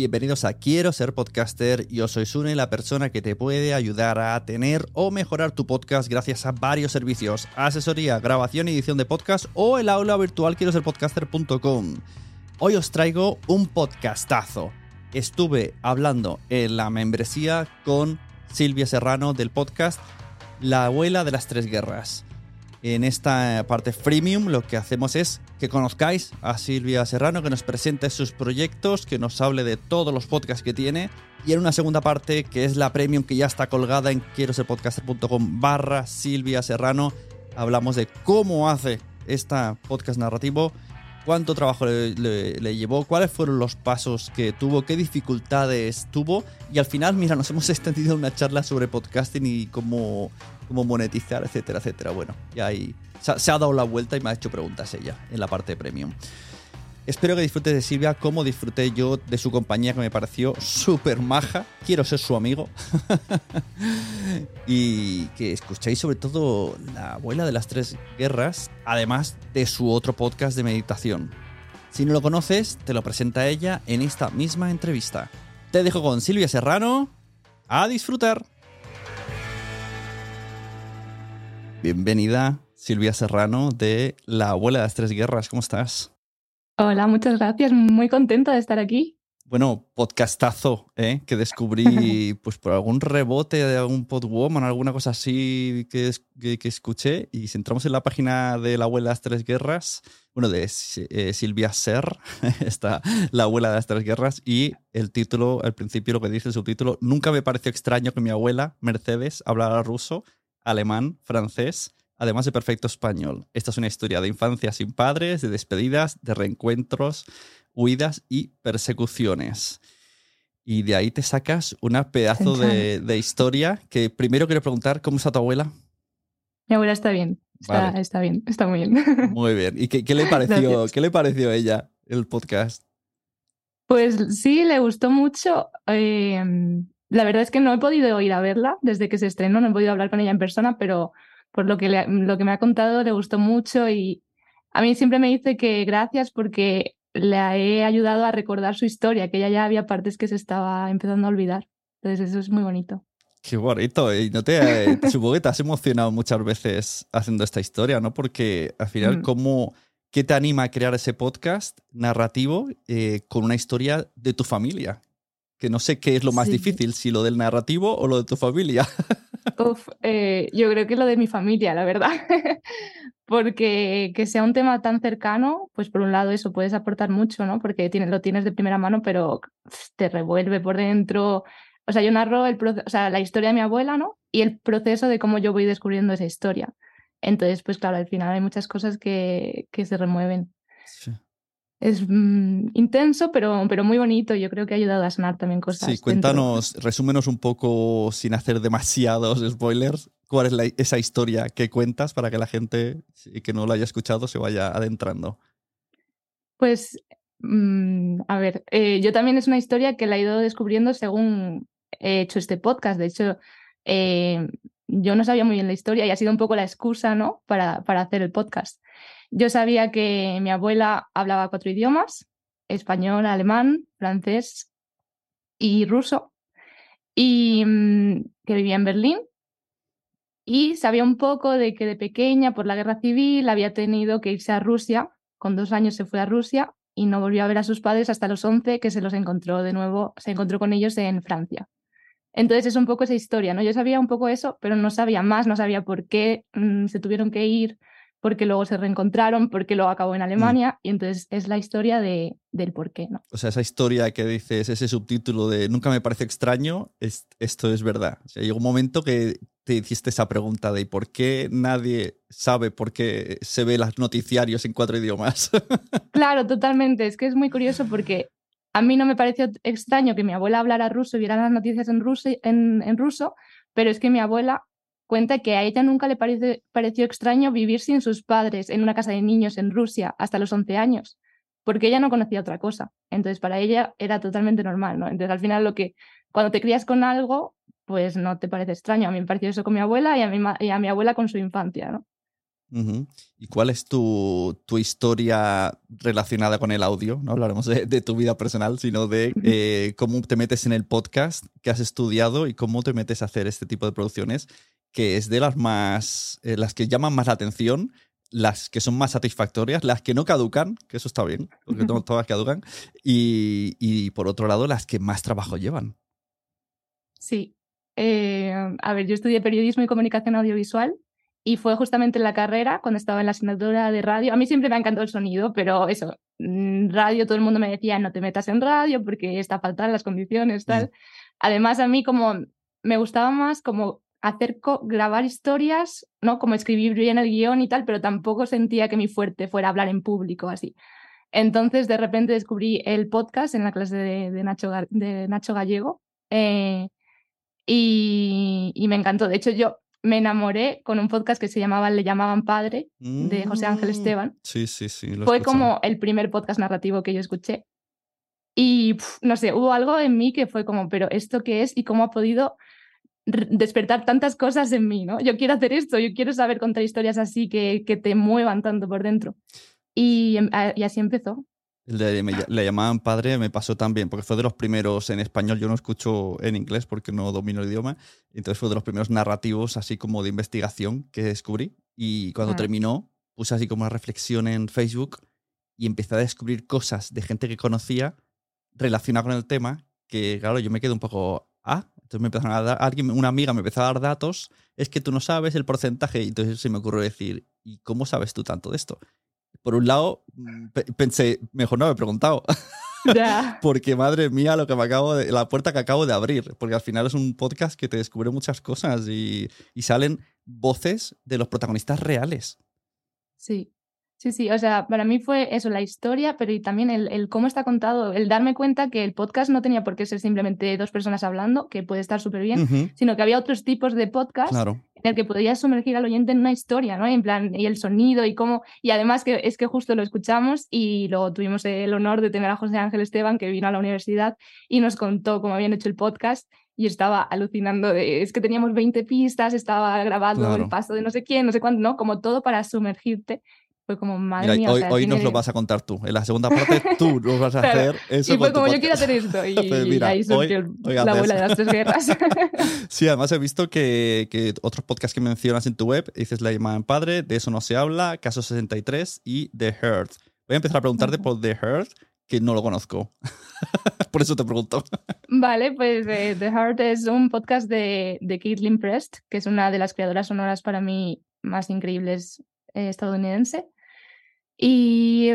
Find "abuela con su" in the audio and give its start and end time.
290.88-291.36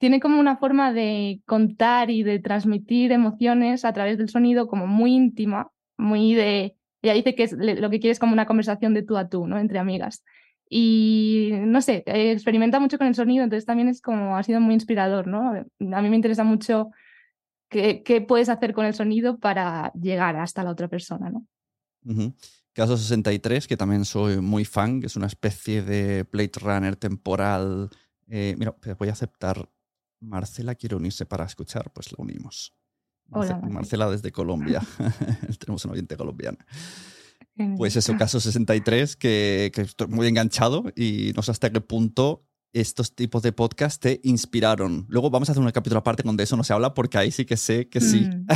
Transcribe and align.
tiene 0.00 0.18
como 0.18 0.40
una 0.40 0.56
forma 0.56 0.92
de 0.92 1.40
contar 1.46 2.10
y 2.10 2.24
de 2.24 2.40
transmitir 2.40 3.12
emociones 3.12 3.84
a 3.84 3.92
través 3.92 4.18
del 4.18 4.28
sonido 4.28 4.66
como 4.66 4.88
muy 4.88 5.14
íntima, 5.14 5.70
muy 5.96 6.34
de... 6.34 6.74
Ella 7.00 7.14
dice 7.14 7.36
que 7.36 7.48
lo 7.76 7.90
que 7.90 8.00
quiere 8.00 8.10
es 8.10 8.18
como 8.18 8.32
una 8.32 8.46
conversación 8.46 8.92
de 8.92 9.04
tú 9.04 9.16
a 9.16 9.28
tú, 9.28 9.46
¿no? 9.46 9.60
Entre 9.60 9.78
amigas. 9.78 10.24
Y 10.68 11.50
no 11.60 11.80
sé, 11.80 12.02
experimenta 12.06 12.80
mucho 12.80 12.98
con 12.98 13.06
el 13.06 13.14
sonido, 13.14 13.44
entonces 13.44 13.66
también 13.66 13.88
es 13.88 14.02
como, 14.02 14.36
ha 14.36 14.42
sido 14.42 14.60
muy 14.60 14.74
inspirador, 14.74 15.28
¿no? 15.28 15.52
A 15.52 16.02
mí 16.02 16.10
me 16.10 16.16
interesa 16.16 16.42
mucho 16.42 16.90
qué, 17.68 18.02
qué 18.02 18.20
puedes 18.20 18.48
hacer 18.48 18.72
con 18.72 18.84
el 18.84 18.94
sonido 18.94 19.38
para 19.38 19.92
llegar 19.92 20.34
hasta 20.34 20.64
la 20.64 20.70
otra 20.70 20.88
persona, 20.88 21.30
¿no? 21.30 21.46
Caso 22.72 22.96
63, 22.96 23.68
que 23.68 23.76
también 23.76 24.04
soy 24.04 24.40
muy 24.40 24.64
fan, 24.64 25.00
que 25.00 25.06
es 25.06 25.14
una 25.14 25.28
especie 25.28 25.82
de 25.82 26.24
Blade 26.24 26.58
Runner 26.60 26.96
temporal 26.96 27.90
eh, 28.28 28.54
mira, 28.58 28.74
voy 28.98 29.08
a 29.08 29.12
aceptar. 29.12 29.68
Marcela 30.20 30.74
quiere 30.74 30.96
unirse 30.96 31.26
para 31.26 31.44
escuchar, 31.44 31.92
pues 31.92 32.10
lo 32.12 32.18
unimos. 32.18 32.74
Marcela 33.28 34.10
desde 34.10 34.32
Colombia. 34.32 34.80
Tenemos 35.58 35.84
un 35.84 35.92
oyente 35.92 36.16
colombiano. 36.16 36.58
Pues 37.76 37.96
eso, 37.96 38.14
caso 38.18 38.38
63, 38.38 39.16
que, 39.16 39.72
que, 39.74 39.80
estoy 39.80 40.08
muy 40.08 40.26
enganchado 40.26 40.84
y 40.94 41.32
no 41.34 41.42
sé 41.42 41.52
hasta 41.52 41.70
qué 41.70 41.80
punto 41.80 42.44
estos 42.80 43.14
tipos 43.14 43.42
de 43.42 43.52
podcast 43.52 44.02
te 44.02 44.20
inspiraron. 44.24 45.06
Luego 45.08 45.30
vamos 45.30 45.48
a 45.48 45.52
hacer 45.52 45.62
un 45.62 45.70
capítulo 45.70 46.00
aparte 46.00 46.22
donde 46.22 46.44
eso 46.44 46.56
no 46.56 46.64
se 46.64 46.74
habla, 46.74 46.92
porque 46.92 47.16
ahí 47.16 47.30
sí 47.30 47.46
que 47.46 47.56
sé 47.56 47.88
que 47.88 48.02
sí. 48.02 48.28
Mm. 48.28 48.46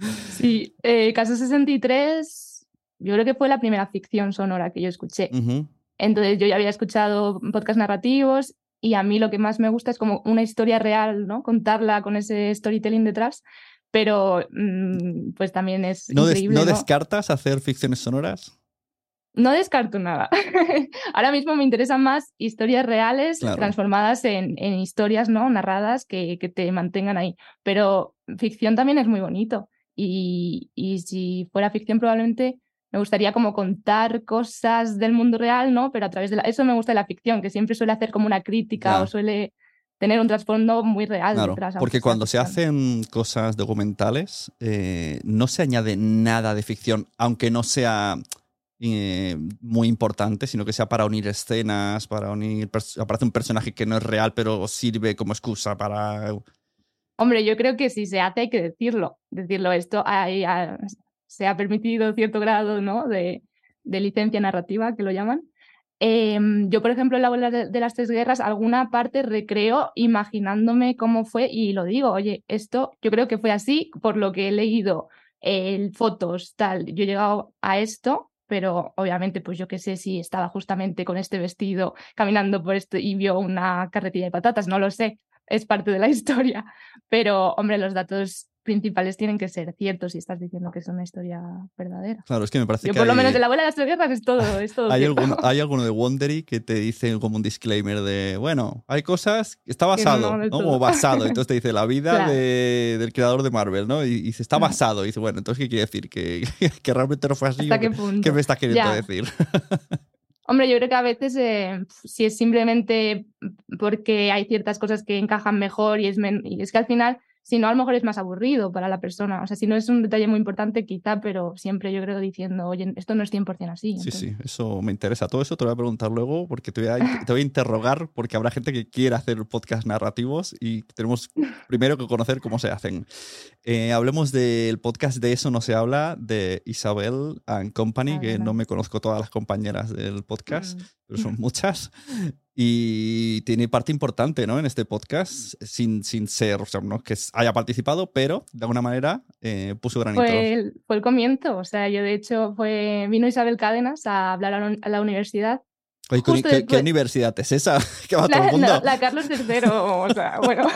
sí, 0.30 0.74
eh, 0.82 1.12
caso 1.12 1.36
63, 1.36 2.66
yo 2.98 3.12
creo 3.12 3.24
que 3.24 3.34
fue 3.34 3.48
la 3.48 3.60
primera 3.60 3.86
ficción 3.86 4.32
sonora 4.32 4.72
que 4.72 4.82
yo 4.82 4.88
escuché. 4.88 5.30
Entonces 5.98 6.38
yo 6.38 6.46
ya 6.46 6.56
había 6.56 6.70
escuchado 6.70 7.40
podcasts 7.52 7.78
narrativos 7.78 8.54
y 8.80 8.94
a 8.94 9.02
mí 9.02 9.18
lo 9.18 9.30
que 9.30 9.38
más 9.38 9.60
me 9.60 9.68
gusta 9.68 9.90
es 9.90 9.98
como 9.98 10.22
una 10.24 10.42
historia 10.42 10.78
real, 10.78 11.26
¿no? 11.26 11.42
Contarla 11.42 12.02
con 12.02 12.16
ese 12.16 12.54
storytelling 12.54 13.04
detrás, 13.04 13.42
pero 13.90 14.46
mm, 14.50 15.32
pues 15.36 15.52
también 15.52 15.84
es 15.84 16.10
¿No 16.10 16.28
increíble. 16.28 16.56
¿No, 16.56 16.64
descartas 16.64 17.30
hacer 17.30 17.60
ficciones 17.60 18.00
sonoras? 18.00 18.58
No 19.32 19.52
descarto 19.52 19.98
nada. 19.98 20.28
Ahora 21.14 21.32
mismo 21.32 21.56
me 21.56 21.64
interesan 21.64 22.02
más 22.02 22.34
historias 22.38 22.86
reales 22.86 23.40
transformadas 23.40 24.24
en, 24.24 24.54
en, 24.58 24.74
historias 24.74 25.28
no 25.28 25.48
narradas 25.48 26.04
que, 26.04 26.38
que, 26.38 26.48
te 26.48 26.70
mantengan 26.70 27.16
ahí. 27.16 27.36
Pero 27.62 28.14
ficción 28.38 28.76
también 28.76 28.98
es 28.98 29.08
muy 29.08 29.20
bonito. 29.20 29.68
Y, 29.96 30.70
y 30.74 30.98
si 31.00 31.48
fuera 31.52 31.70
ficción 31.70 31.98
probablemente 31.98 32.58
me 32.94 33.00
gustaría 33.00 33.32
como 33.32 33.54
contar 33.54 34.22
cosas 34.24 34.98
del 34.98 35.12
mundo 35.12 35.36
real, 35.36 35.74
¿no? 35.74 35.90
Pero 35.90 36.06
a 36.06 36.10
través 36.10 36.30
de 36.30 36.36
la... 36.36 36.42
Eso 36.42 36.64
me 36.64 36.74
gusta 36.74 36.92
de 36.92 36.94
la 36.94 37.06
ficción, 37.06 37.42
que 37.42 37.50
siempre 37.50 37.74
suele 37.74 37.90
hacer 37.90 38.12
como 38.12 38.26
una 38.26 38.40
crítica 38.40 39.02
o 39.02 39.08
suele 39.08 39.52
tener 39.98 40.20
un 40.20 40.28
trasfondo 40.28 40.84
muy 40.84 41.04
real 41.04 41.34
claro, 41.34 41.56
Porque 41.80 42.00
cuando 42.00 42.24
se 42.24 42.38
hacen 42.38 43.02
cosas 43.10 43.56
documentales, 43.56 44.52
eh, 44.60 45.18
no 45.24 45.48
se 45.48 45.62
añade 45.62 45.96
nada 45.96 46.54
de 46.54 46.62
ficción, 46.62 47.08
aunque 47.18 47.50
no 47.50 47.64
sea 47.64 48.16
eh, 48.78 49.36
muy 49.60 49.88
importante, 49.88 50.46
sino 50.46 50.64
que 50.64 50.72
sea 50.72 50.88
para 50.88 51.04
unir 51.04 51.26
escenas, 51.26 52.06
para 52.06 52.30
unir. 52.30 52.70
Aparece 53.00 53.24
un 53.24 53.32
personaje 53.32 53.74
que 53.74 53.86
no 53.86 53.96
es 53.96 54.04
real, 54.04 54.34
pero 54.34 54.68
sirve 54.68 55.16
como 55.16 55.32
excusa 55.32 55.76
para. 55.76 56.32
Hombre, 57.18 57.44
yo 57.44 57.56
creo 57.56 57.76
que 57.76 57.90
si 57.90 58.06
se 58.06 58.20
hace 58.20 58.42
hay 58.42 58.50
que 58.50 58.62
decirlo. 58.62 59.18
Decirlo 59.30 59.72
esto, 59.72 60.04
hay, 60.06 60.44
se 61.26 61.46
ha 61.46 61.56
permitido 61.56 62.12
cierto 62.14 62.40
grado 62.40 62.80
¿no? 62.80 63.08
de, 63.08 63.42
de 63.84 64.00
licencia 64.00 64.40
narrativa, 64.40 64.96
que 64.96 65.02
lo 65.02 65.10
llaman. 65.10 65.42
Em, 66.00 66.68
yo, 66.70 66.82
por 66.82 66.90
ejemplo, 66.90 67.16
en 67.16 67.22
la 67.22 67.28
abuela 67.28 67.50
de, 67.50 67.80
las 67.80 67.94
tres 67.94 68.10
guerras, 68.10 68.40
alguna 68.40 68.90
parte 68.90 69.22
recreo 69.22 69.92
imaginándome 69.94 70.96
cómo 70.96 71.24
fue 71.24 71.48
y 71.50 71.72
lo 71.72 71.84
digo, 71.84 72.10
oye, 72.10 72.44
esto 72.48 72.92
yo 73.00 73.10
creo 73.10 73.28
que 73.28 73.38
fue 73.38 73.52
así 73.52 73.90
por 74.02 74.16
lo 74.16 74.32
que 74.32 74.48
he 74.48 74.52
leído, 74.52 75.08
el 75.40 75.92
fotos, 75.94 76.54
tal, 76.56 76.86
yo 76.86 77.04
he 77.04 77.06
llegado 77.06 77.52
a 77.60 77.78
esto, 77.78 78.30
pero 78.46 78.92
obviamente, 78.96 79.40
pues 79.40 79.56
yo 79.56 79.68
qué 79.68 79.78
sé 79.78 79.96
si 79.96 80.18
estaba 80.18 80.48
justamente 80.48 81.04
con 81.04 81.16
este 81.16 81.38
vestido 81.38 81.94
caminando 82.14 82.62
por 82.62 82.74
esto 82.74 82.98
y 82.98 83.14
vio 83.14 83.38
una 83.38 83.88
carretilla 83.90 84.26
de 84.26 84.30
patatas, 84.30 84.68
no 84.68 84.78
lo 84.78 84.90
sé, 84.90 85.18
es 85.46 85.64
parte 85.64 85.90
de 85.90 85.98
la 85.98 86.08
historia, 86.10 86.64
pero 87.08 87.54
hombre, 87.54 87.78
los 87.78 87.94
datos 87.94 88.50
principales 88.64 89.16
tienen 89.16 89.38
que 89.38 89.48
ser 89.48 89.72
ciertos 89.78 90.12
si 90.12 90.18
estás 90.18 90.40
diciendo 90.40 90.70
que 90.72 90.80
es 90.80 90.88
una 90.88 91.04
historia 91.04 91.40
verdadera. 91.76 92.24
Claro, 92.26 92.44
es 92.44 92.50
que 92.50 92.58
me 92.58 92.66
parece 92.66 92.88
Yo, 92.88 92.94
que. 92.94 92.98
por 92.98 93.06
lo 93.06 93.14
menos 93.14 93.32
de 93.32 93.38
la 93.38 93.46
abuela 93.46 93.62
de 93.62 93.68
las 93.68 93.74
tres 93.74 93.86
guerras 93.86 94.10
es 94.10 94.22
todo. 94.22 94.60
Es 94.60 94.74
todo 94.74 94.90
hay, 94.90 95.04
alguno, 95.04 95.36
hay 95.42 95.60
alguno 95.60 95.84
de 95.84 95.90
Wondery 95.90 96.42
que 96.42 96.60
te 96.60 96.74
dice 96.74 97.18
como 97.20 97.36
un 97.36 97.42
disclaimer 97.42 98.00
de, 98.00 98.36
bueno, 98.38 98.84
hay 98.88 99.02
cosas, 99.02 99.60
está 99.66 99.86
basado, 99.86 100.36
no, 100.36 100.50
Como 100.50 100.78
basado. 100.78 101.26
Entonces 101.26 101.46
te 101.46 101.54
dice 101.54 101.72
la 101.72 101.86
vida 101.86 102.28
de, 102.28 102.96
del 102.98 103.12
creador 103.12 103.42
de 103.42 103.50
Marvel, 103.50 103.86
¿no? 103.86 104.04
Y, 104.04 104.32
se 104.32 104.42
está 104.42 104.58
basado. 104.58 105.04
Y 105.04 105.08
dice, 105.08 105.20
bueno, 105.20 105.38
entonces, 105.38 105.62
¿qué 105.62 105.68
quiere 105.68 105.84
decir? 105.84 106.08
¿Que, 106.08 106.44
que 106.82 106.94
realmente 106.94 107.28
no 107.28 107.36
fue 107.36 107.50
así? 107.50 107.62
¿Hasta 107.62 107.78
qué, 107.78 107.90
punto? 107.90 108.22
¿Qué 108.22 108.32
me 108.32 108.40
estás 108.40 108.58
queriendo 108.58 108.92
decir? 108.92 109.24
Hombre, 110.46 110.68
yo 110.68 110.76
creo 110.76 110.88
que 110.88 110.94
a 110.94 111.02
veces 111.02 111.36
eh, 111.36 111.84
si 112.04 112.26
es 112.26 112.36
simplemente 112.36 113.26
porque 113.78 114.30
hay 114.30 114.44
ciertas 114.44 114.78
cosas 114.78 115.02
que 115.02 115.18
encajan 115.18 115.58
mejor 115.58 116.00
y 116.00 116.06
es, 116.06 116.18
y 116.44 116.60
es 116.60 116.70
que 116.70 116.78
al 116.78 116.86
final 116.86 117.18
si 117.44 117.58
no, 117.58 117.68
a 117.68 117.70
lo 117.72 117.76
mejor 117.76 117.94
es 117.94 118.02
más 118.04 118.16
aburrido 118.16 118.72
para 118.72 118.88
la 118.88 119.00
persona. 119.00 119.42
O 119.42 119.46
sea, 119.46 119.54
si 119.54 119.66
no 119.66 119.76
es 119.76 119.90
un 119.90 120.02
detalle 120.02 120.26
muy 120.26 120.38
importante, 120.38 120.86
quizá, 120.86 121.20
pero 121.20 121.52
siempre 121.58 121.92
yo 121.92 122.00
creo 122.00 122.18
diciendo, 122.18 122.66
oye, 122.66 122.94
esto 122.96 123.14
no 123.14 123.22
es 123.22 123.30
100% 123.30 123.70
así. 123.70 123.98
Sí, 123.98 124.10
sí, 124.10 124.34
eso 124.42 124.80
me 124.80 124.90
interesa. 124.90 125.28
Todo 125.28 125.42
eso 125.42 125.54
te 125.54 125.64
voy 125.64 125.72
a 125.74 125.76
preguntar 125.76 126.10
luego 126.10 126.48
porque 126.48 126.72
te 126.72 126.80
voy 126.80 126.88
a, 126.88 127.24
te 127.26 127.32
voy 127.32 127.42
a 127.42 127.44
interrogar 127.44 128.08
porque 128.14 128.38
habrá 128.38 128.50
gente 128.50 128.72
que 128.72 128.88
quiera 128.88 129.18
hacer 129.18 129.44
podcast 129.44 129.86
narrativos 129.86 130.56
y 130.58 130.84
tenemos 130.94 131.28
primero 131.68 131.98
que 131.98 132.06
conocer 132.06 132.40
cómo 132.40 132.58
se 132.58 132.70
hacen. 132.70 133.06
Eh, 133.62 133.92
hablemos 133.92 134.32
del 134.32 134.80
podcast 134.80 135.18
de 135.18 135.32
Eso 135.32 135.50
no 135.50 135.60
se 135.60 135.74
habla 135.74 136.16
de 136.18 136.62
Isabel 136.64 137.42
and 137.44 137.74
Company, 137.74 138.20
que 138.20 138.38
no 138.38 138.54
me 138.54 138.64
conozco 138.64 139.02
todas 139.02 139.20
las 139.20 139.28
compañeras 139.28 139.94
del 139.94 140.22
podcast, 140.24 140.80
mm. 140.80 140.84
pero 141.08 141.22
son 141.22 141.36
muchas. 141.38 141.90
Y 142.54 143.40
tiene 143.42 143.68
parte 143.68 143.90
importante 143.90 144.46
¿no? 144.46 144.58
en 144.58 144.66
este 144.66 144.84
podcast, 144.84 145.54
sin, 145.60 146.04
sin 146.04 146.28
ser, 146.28 146.62
o 146.62 146.66
sea, 146.66 146.80
no 146.80 147.00
que 147.00 147.14
haya 147.32 147.52
participado, 147.52 148.12
pero 148.12 148.46
de 148.52 148.64
alguna 148.64 148.80
manera 148.80 149.22
eh, 149.40 149.74
puso 149.80 149.98
granito. 149.98 150.22
Fue 150.22 150.52
el, 150.52 150.74
fue 150.86 150.96
el 150.96 151.02
comienzo, 151.02 151.56
o 151.56 151.64
sea, 151.64 151.88
yo 151.88 152.02
de 152.02 152.14
hecho 152.14 152.54
fue, 152.54 153.08
vino 153.10 153.26
Isabel 153.26 153.56
Cádenas 153.56 154.06
a 154.06 154.32
hablar 154.32 154.78
a 154.80 154.88
la 154.88 155.00
universidad 155.00 155.62
¿qué, 156.08 156.76
universidad 156.78 157.38
es 157.38 157.52
esa? 157.52 157.78
¿Qué 158.08 158.16
va 158.16 158.22
la, 158.22 158.28
todo 158.28 158.44
el 158.44 158.52
mundo? 158.52 158.80
La, 158.82 158.98
Carlos 158.98 159.26
III, 159.30 159.68
o 159.70 160.10
sea, 160.10 160.38
bueno. 160.44 160.68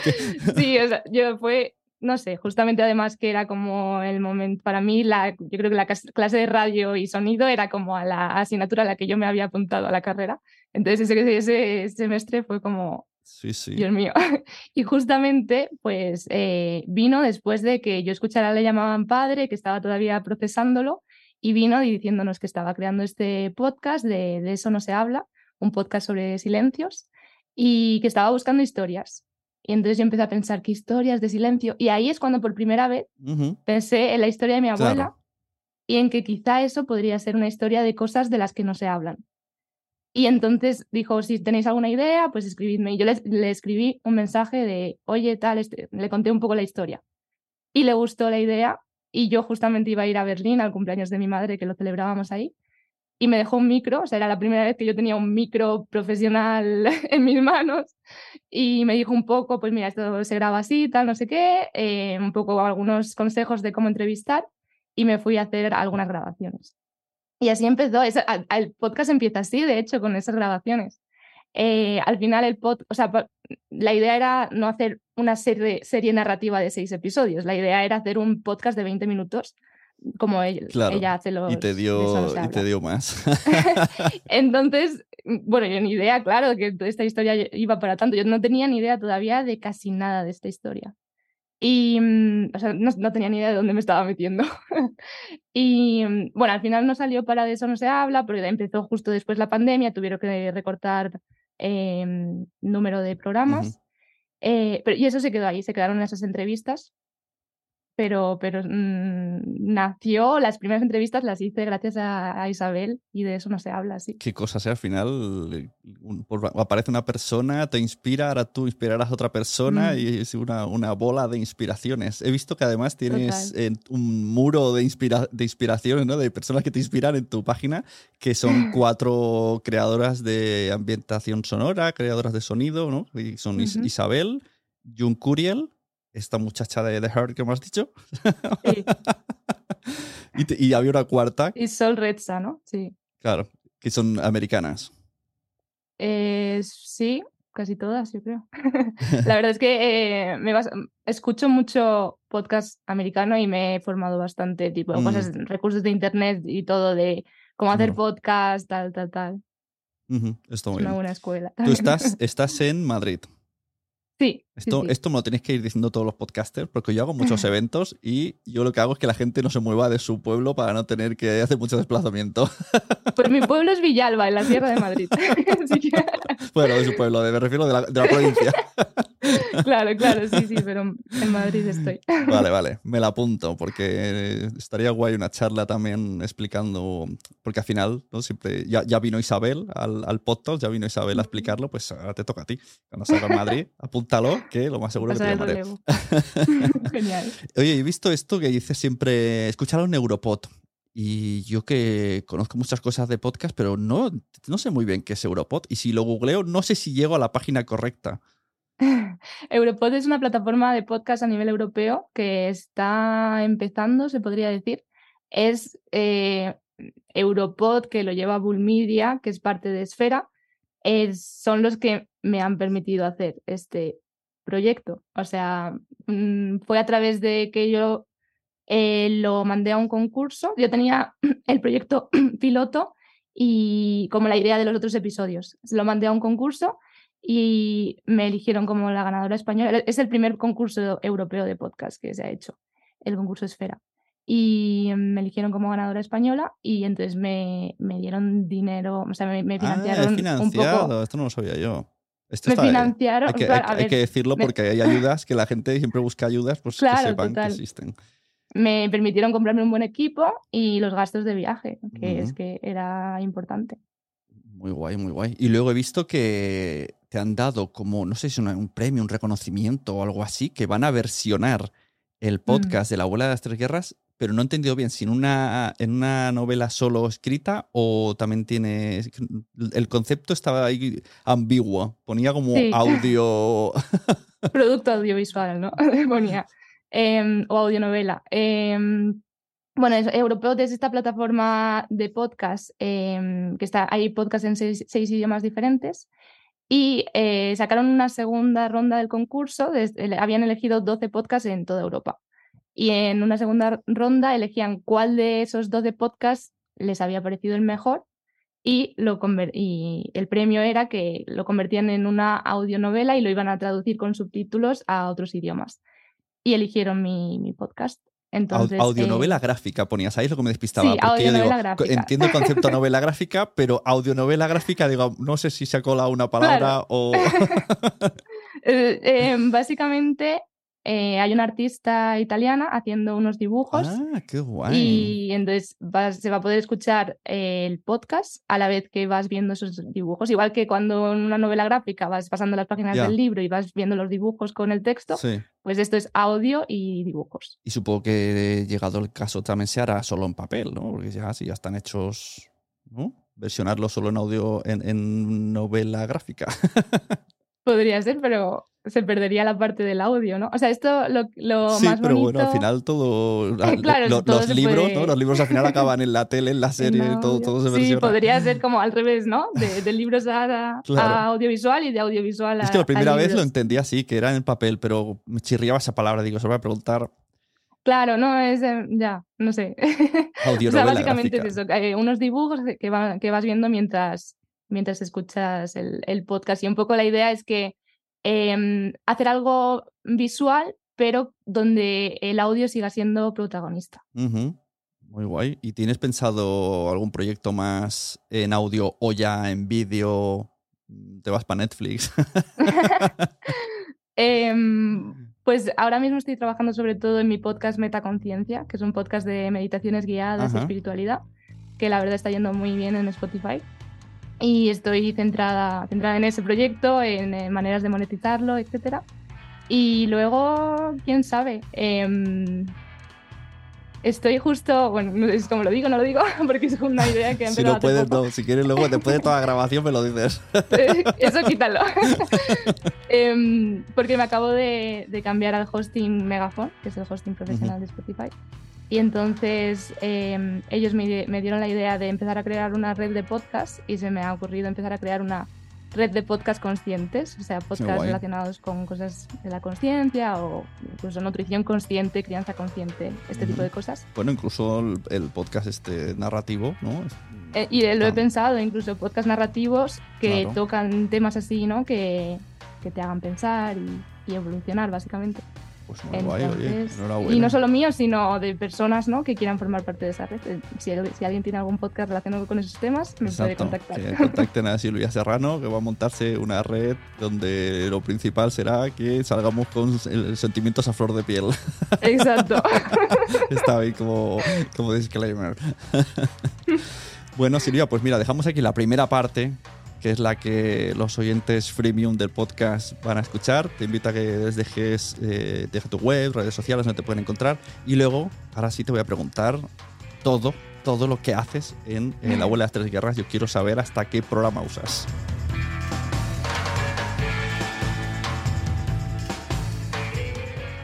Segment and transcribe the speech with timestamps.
[0.56, 4.80] sí, o sea, yo fue, no sé, justamente además que era como el momento, para
[4.80, 8.38] mí, la, yo creo que la clase de radio y sonido era como a la
[8.38, 10.40] asignatura a la que yo me había apuntado a la carrera.
[10.76, 11.36] Entonces ese,
[11.84, 13.74] ese semestre fue como, sí, sí.
[13.74, 14.12] Dios mío.
[14.74, 19.80] y justamente, pues eh, vino después de que yo escuchara Le llamaban padre, que estaba
[19.80, 21.02] todavía procesándolo,
[21.40, 25.24] y vino diciéndonos que estaba creando este podcast de, de Eso no se habla,
[25.58, 27.08] un podcast sobre silencios,
[27.54, 29.24] y que estaba buscando historias.
[29.62, 31.74] Y entonces yo empecé a pensar, ¿qué historias de silencio?
[31.78, 33.06] Y ahí es cuando por primera vez
[33.64, 35.16] pensé en la historia de mi abuela
[35.86, 38.74] y en que quizá eso podría ser una historia de cosas de las que no
[38.74, 39.24] se hablan.
[40.16, 42.94] Y entonces dijo, si tenéis alguna idea, pues escribidme.
[42.94, 46.62] Y yo le, escribí un mensaje de, oye, tal, este", le conté un poco la
[46.62, 47.02] historia.
[47.74, 48.80] Y le gustó la idea.
[49.12, 51.74] Y yo justamente iba a ir a Berlín al cumpleaños de mi madre, que lo
[51.74, 52.54] celebrábamos ahí.
[53.18, 55.34] Y me dejó un micro, o sea, era la primera vez que yo tenía un
[55.34, 57.94] micro profesional en mis manos.
[58.50, 61.68] Y me dijo un poco, pues mira, esto se graba así, tal, no sé qué,
[61.74, 64.46] eh, un poco algunos consejos de cómo entrevistar.
[64.94, 66.74] Y me fui a hacer algunas grabaciones.
[67.38, 68.02] Y así empezó.
[68.02, 71.00] el podcast empieza así, de hecho, con esas grabaciones.
[71.54, 73.10] Eh, al final, el pod, o sea,
[73.70, 77.44] la idea era no hacer una serie, serie narrativa de seis episodios.
[77.44, 79.54] La idea era hacer un podcast de 20 minutos,
[80.18, 81.52] como ella, ella hace los.
[81.52, 83.24] Y te dio, y te dio más.
[84.26, 88.16] Entonces, bueno, yo ni idea, claro, que esta historia iba para tanto.
[88.16, 90.94] Yo no tenía ni idea todavía de casi nada de esta historia.
[91.58, 94.44] Y mm, o sea, no, tenía ni idea de dónde me estaba metiendo.
[95.52, 98.82] y mm, bueno, al final no salió para de eso no se habla, porque empezó
[98.84, 101.20] justo después la pandemia, tuvieron que recortar
[101.58, 102.04] eh,
[102.60, 103.80] número de programas.
[104.40, 106.92] Eh, pero, y eso se quedó ahí, se quedaron esas entrevistas
[107.96, 113.48] pero, pero mm, nació, las primeras entrevistas las hice gracias a, Isabel y de eso
[113.48, 114.14] no se habla así.
[114.14, 115.72] Qué cosa sea, al final
[116.54, 119.98] aparece una persona, te inspira, ahora tú inspirarás a otra persona mm.
[119.98, 122.20] y es una, una, bola de inspiraciones.
[122.20, 123.54] He visto que además tienes
[123.88, 126.18] un muro de, inspira de inspiraciones, ¿no?
[126.18, 127.84] de personas que te inspiran en tu página,
[128.18, 133.06] que son cuatro creadoras de ambientación sonora, creadoras de sonido, ¿no?
[133.18, 134.42] Y son Isabel,
[134.96, 135.70] Jun Curiel,
[136.16, 137.92] esta muchacha de The Heart que me has dicho.
[138.64, 138.84] Sí.
[140.58, 141.52] y, había una cuarta.
[141.54, 142.62] Y Sol Redza, ¿no?
[142.64, 142.96] Sí.
[143.20, 144.92] Claro, que son americanas.
[145.98, 148.48] Eh, sí, casi todas, yo creo.
[149.26, 150.52] la verdad es que eh, me
[151.04, 155.46] escucho mucho podcast americano y me he formado bastante, tipo, cosas, mm.
[155.46, 157.24] recursos de internet y todo de
[157.56, 159.42] cómo hacer podcast, tal, tal, tal.
[160.48, 161.52] Esto muy una buena escuela.
[161.56, 163.20] Tú estás, estás en Madrid.
[164.18, 164.42] Sí.
[164.56, 164.92] Esto, sí, sí.
[164.92, 167.96] esto me lo tenéis que ir diciendo todos los podcasters, porque yo hago muchos eventos
[168.00, 170.54] y yo lo que hago es que la gente no se mueva de su pueblo
[170.54, 172.48] para no tener que hacer mucho desplazamiento.
[173.14, 175.08] Pues mi pueblo es Villalba, en la Sierra de Madrid.
[175.16, 175.90] Que,
[176.52, 178.52] bueno, de su pueblo, de- me refiero de la, de la provincia.
[179.64, 182.00] claro, claro, sí, sí, pero en Madrid estoy.
[182.26, 187.06] Vale, vale, me la apunto, porque estaría guay una charla también explicando,
[187.42, 188.22] porque al final, ¿no?
[188.22, 192.14] Siempre, ya, ya vino Isabel al, al podcast, ya vino Isabel a explicarlo, pues ahora
[192.14, 192.58] te toca a ti.
[192.90, 193.66] Cuando salga en Madrid,
[194.06, 195.62] apúntalo, que lo más seguro que te llamaré.
[196.92, 197.32] Genial.
[197.56, 200.40] Oye, he visto esto que dice siempre, escuchar a un Europod.
[200.94, 204.10] Y yo que conozco muchas cosas de podcast, pero no,
[204.46, 205.62] no sé muy bien qué es Europod.
[205.68, 208.20] Y si lo googleo, no sé si llego a la página correcta.
[209.50, 214.84] Europod es una plataforma de podcast a nivel europeo que está empezando, se podría decir.
[215.28, 216.54] Es eh,
[217.12, 220.30] Europod, que lo lleva Bull Media, que es parte de Esfera.
[221.14, 223.98] Son los que me han permitido hacer este
[224.44, 225.02] proyecto.
[225.14, 225.76] O sea,
[226.06, 228.06] mm, fue a través de que yo
[228.66, 230.54] eh, lo mandé a un concurso.
[230.56, 231.14] Yo tenía
[231.46, 232.08] el proyecto
[232.40, 232.94] piloto
[233.34, 235.58] y como la idea de los otros episodios.
[235.70, 236.78] Lo mandé a un concurso
[237.22, 239.78] y me eligieron como la ganadora española.
[239.86, 242.58] Es el primer concurso europeo de podcast que se ha hecho,
[243.00, 243.80] el concurso Esfera.
[244.28, 249.44] Y me eligieron como ganadora española y entonces me, me dieron dinero, o sea, me,
[249.44, 250.50] me Ah, financiaron es financiado, un
[250.90, 251.02] poco.
[251.04, 251.86] esto no lo sabía yo.
[252.28, 254.62] Esto Me está- financiaron, hay, que, claro, hay- a hay ver, que decirlo me- porque
[254.62, 257.46] hay ayudas que la gente siempre busca ayudas, pues que sepan total.
[257.48, 257.94] que existen.
[258.54, 263.20] me permitieron comprarme un buen equipo y los gastos de viaje, que es que era
[263.20, 263.78] importante.
[264.44, 265.36] Muy guay, muy guay.
[265.38, 269.08] Y luego he visto que te han dado como, no sé si un premio, un
[269.08, 272.26] reconocimiento o algo así, que van a versionar Mm.
[272.26, 275.04] el podcast de la abuela de las tres guerras, pero no he entendido bien si
[275.04, 279.02] en una, en una novela solo escrita o también tiene...
[279.72, 281.98] El concepto estaba ahí ambiguo.
[282.04, 282.70] Ponía como Sí.
[282.72, 283.72] audio...
[284.52, 285.72] Producto audiovisual, ¿no?
[286.08, 286.46] Ponía.
[286.90, 288.22] Em, o audionovela.
[288.30, 289.20] Em,
[289.74, 294.84] bueno, es, Europod es esta plataforma de podcast em, que está, hay podcast en seis,
[294.88, 296.08] seis idiomas diferentes.
[296.68, 299.70] Y eh, sacaron una segunda ronda del concurso.
[299.70, 302.18] desde- ele- habían elegido 12 podcasts en toda Europa.
[302.78, 307.62] Y en una segunda ronda elegían cuál de esos 12 podcasts les había parecido el
[307.62, 308.04] mejor.
[308.62, 309.18] Y, lo
[309.54, 313.96] y el premio era que lo convertían en una audionovela y lo iban a traducir
[313.96, 315.80] con subtítulos a otros idiomas.
[316.44, 318.02] Y eligieron mi, mi podcast.
[318.30, 320.92] Entonces, audionovela eh, gráfica ponías ahí, lo que me despistaba.
[320.92, 321.94] Sí, porque yo digo, gráfica.
[321.94, 326.10] entiendo el concepto novela gráfica, pero audionovela gráfica, digo, no sé si se ha colado
[326.10, 326.86] una palabra Claro.
[326.90, 327.14] o.
[328.64, 330.42] eh, eh, básicamente
[330.88, 334.76] eh, hay una artista italiana haciendo unos dibujos ah, qué guay.
[334.76, 339.08] y entonces vas- se va a poder escuchar eh, el podcast a la vez que
[339.08, 340.30] vas viendo esos dibujos.
[340.30, 343.74] Igual que cuando en una novela gráfica vas pasando las páginas del libro y vas
[343.74, 345.40] viendo los dibujos con el texto, Sí.
[345.62, 347.58] pues esto es audio y dibujos.
[347.64, 350.92] Y supongo que llegado el caso también se hará solo en papel, ¿no?
[350.92, 352.48] Porque ya, si ya están hechos,
[352.88, 353.12] ¿no?
[353.34, 356.46] Versionarlo solo en audio, en, en novela gráfica.
[357.64, 360.50] Podría ser, pero se perdería la parte del audio, ¿no?
[360.52, 362.32] O sea, esto lo, lo sí, más pero bonito...
[362.32, 363.56] bueno, al final todo.
[363.56, 365.06] la- claro, lo- todo los libros, puede- ¿no?
[365.06, 367.40] Los libros al final acaban en la tele, en la serie, todo, audio.
[367.44, 368.00] todo se Sí, versiona.
[368.00, 369.46] podría ser como al revés, ¿no?
[369.54, 370.80] De, de libros a,
[371.26, 374.34] audiovisual y de audiovisual a Es que la primera vez lo entendí así, que era
[374.34, 376.22] en papel, pero me chirriaba esa palabra.
[376.22, 377.10] Digo, se voy a preguntar.
[377.82, 378.62] Claro, no, es...
[378.62, 379.76] eh, ya, no sé.
[380.46, 381.62] o sea, básicamente gráfica.
[381.62, 384.36] es eso, eh, unos dibujos que- que, va- que vas viendo mientras,
[384.68, 386.64] mientras escuchas el, el podcast.
[386.64, 387.74] Y un poco la idea es que
[388.26, 394.04] em, hacer algo visual, pero donde el audio siga siendo protagonista.
[394.12, 395.58] Muy guay.
[395.62, 400.50] ¿Y tienes pensado algún proyecto más en audio o ya en vídeo?
[401.22, 402.12] ¿Te vas para Netflix?
[404.18, 408.92] Em, pues ahora mismo estoy trabajando sobre todo en mi podcast Metaconciencia, que es un
[408.92, 411.20] podcast de meditaciones guiadas y espiritualidad,
[411.78, 413.60] que la verdad está yendo muy bien en Spotify.
[414.38, 418.98] Y estoy centrada, centrada en ese proyecto, en, eh, maneras de monetizarlo, etc.
[419.68, 422.66] Y luego, quién sabe, Em,
[424.02, 427.34] estoy justo, bueno, no es como lo digo, no lo digo, porque es una idea
[427.36, 428.30] que ha si no puedes, no.
[428.30, 430.40] Si quieres, luego después de toda la grabación me lo dices.
[431.18, 431.80] Eso quítalo.
[433.08, 437.80] Em, porque me acabo de, de cambiar al hosting Megaphone, que es el hosting profesional
[437.80, 438.28] de Spotify.
[438.88, 443.12] Y entonces em, ellos me, me dieron la idea de empezar a crear una red
[443.12, 445.48] de podcast y se me ha ocurrido empezar a crear una
[445.92, 451.20] red de podcast conscientes, o sea, podcasts relacionados con cosas de la conciencia o incluso
[451.22, 454.06] nutrición consciente, crianza consciente, este tipo de cosas.
[454.14, 457.02] Bueno, incluso el, el podcast este narrativo, ¿no?
[457.54, 460.54] Eh, y lo he pensado, incluso podcast narrativos que Claro.
[460.54, 461.84] tocan temas así, ¿no?
[461.86, 462.36] Que,
[462.82, 465.40] que te hagan pensar y, y evolucionar, básicamente.
[465.86, 467.34] Pues muy guay, oye, Entonces, enhorabuena.
[467.34, 469.22] y no solo mío, sino de personas ¿no?
[469.22, 470.40] que quieran formar parte de esa red.
[470.46, 474.00] Eh, Si, si alguien tiene algún podcast relacionado con esos temas, me puede contactar.
[474.00, 478.90] que contacten a Silvia Serrano, que va a montarse una red donde lo principal será
[478.90, 479.98] que salgamos con
[480.36, 481.44] sentimientos a flor de piel.
[482.02, 482.60] Exacto.
[483.50, 484.38] Está bien como,
[484.76, 485.56] como disclaimer.
[487.36, 489.52] bueno, Silvia, pues mira, dejamos aquí la primera parte,
[490.06, 493.68] que es la que los oyentes freemium del podcast van a escuchar.
[493.68, 497.58] Te invito a que dejes, eh, deja tu web, redes sociales donde te pueden encontrar.
[497.88, 499.58] Y luego, ahora sí te voy a preguntar
[500.22, 503.16] todo, todo lo que haces en, en la abuela de las tres guerras.
[503.16, 505.08] Yo quiero saber hasta qué programa usas.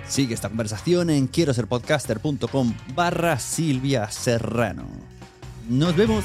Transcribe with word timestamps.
Sigue 0.08 0.34
esta 0.34 0.48
conversación 0.48 1.10
en 1.10 1.28
quiero 1.28 1.54
ser 1.54 1.68
podcaster.com 1.68 2.74
barra 2.96 3.38
Silvia 3.38 4.10
Serrano. 4.10 4.88
Nos 5.68 5.94
vemos. 5.94 6.24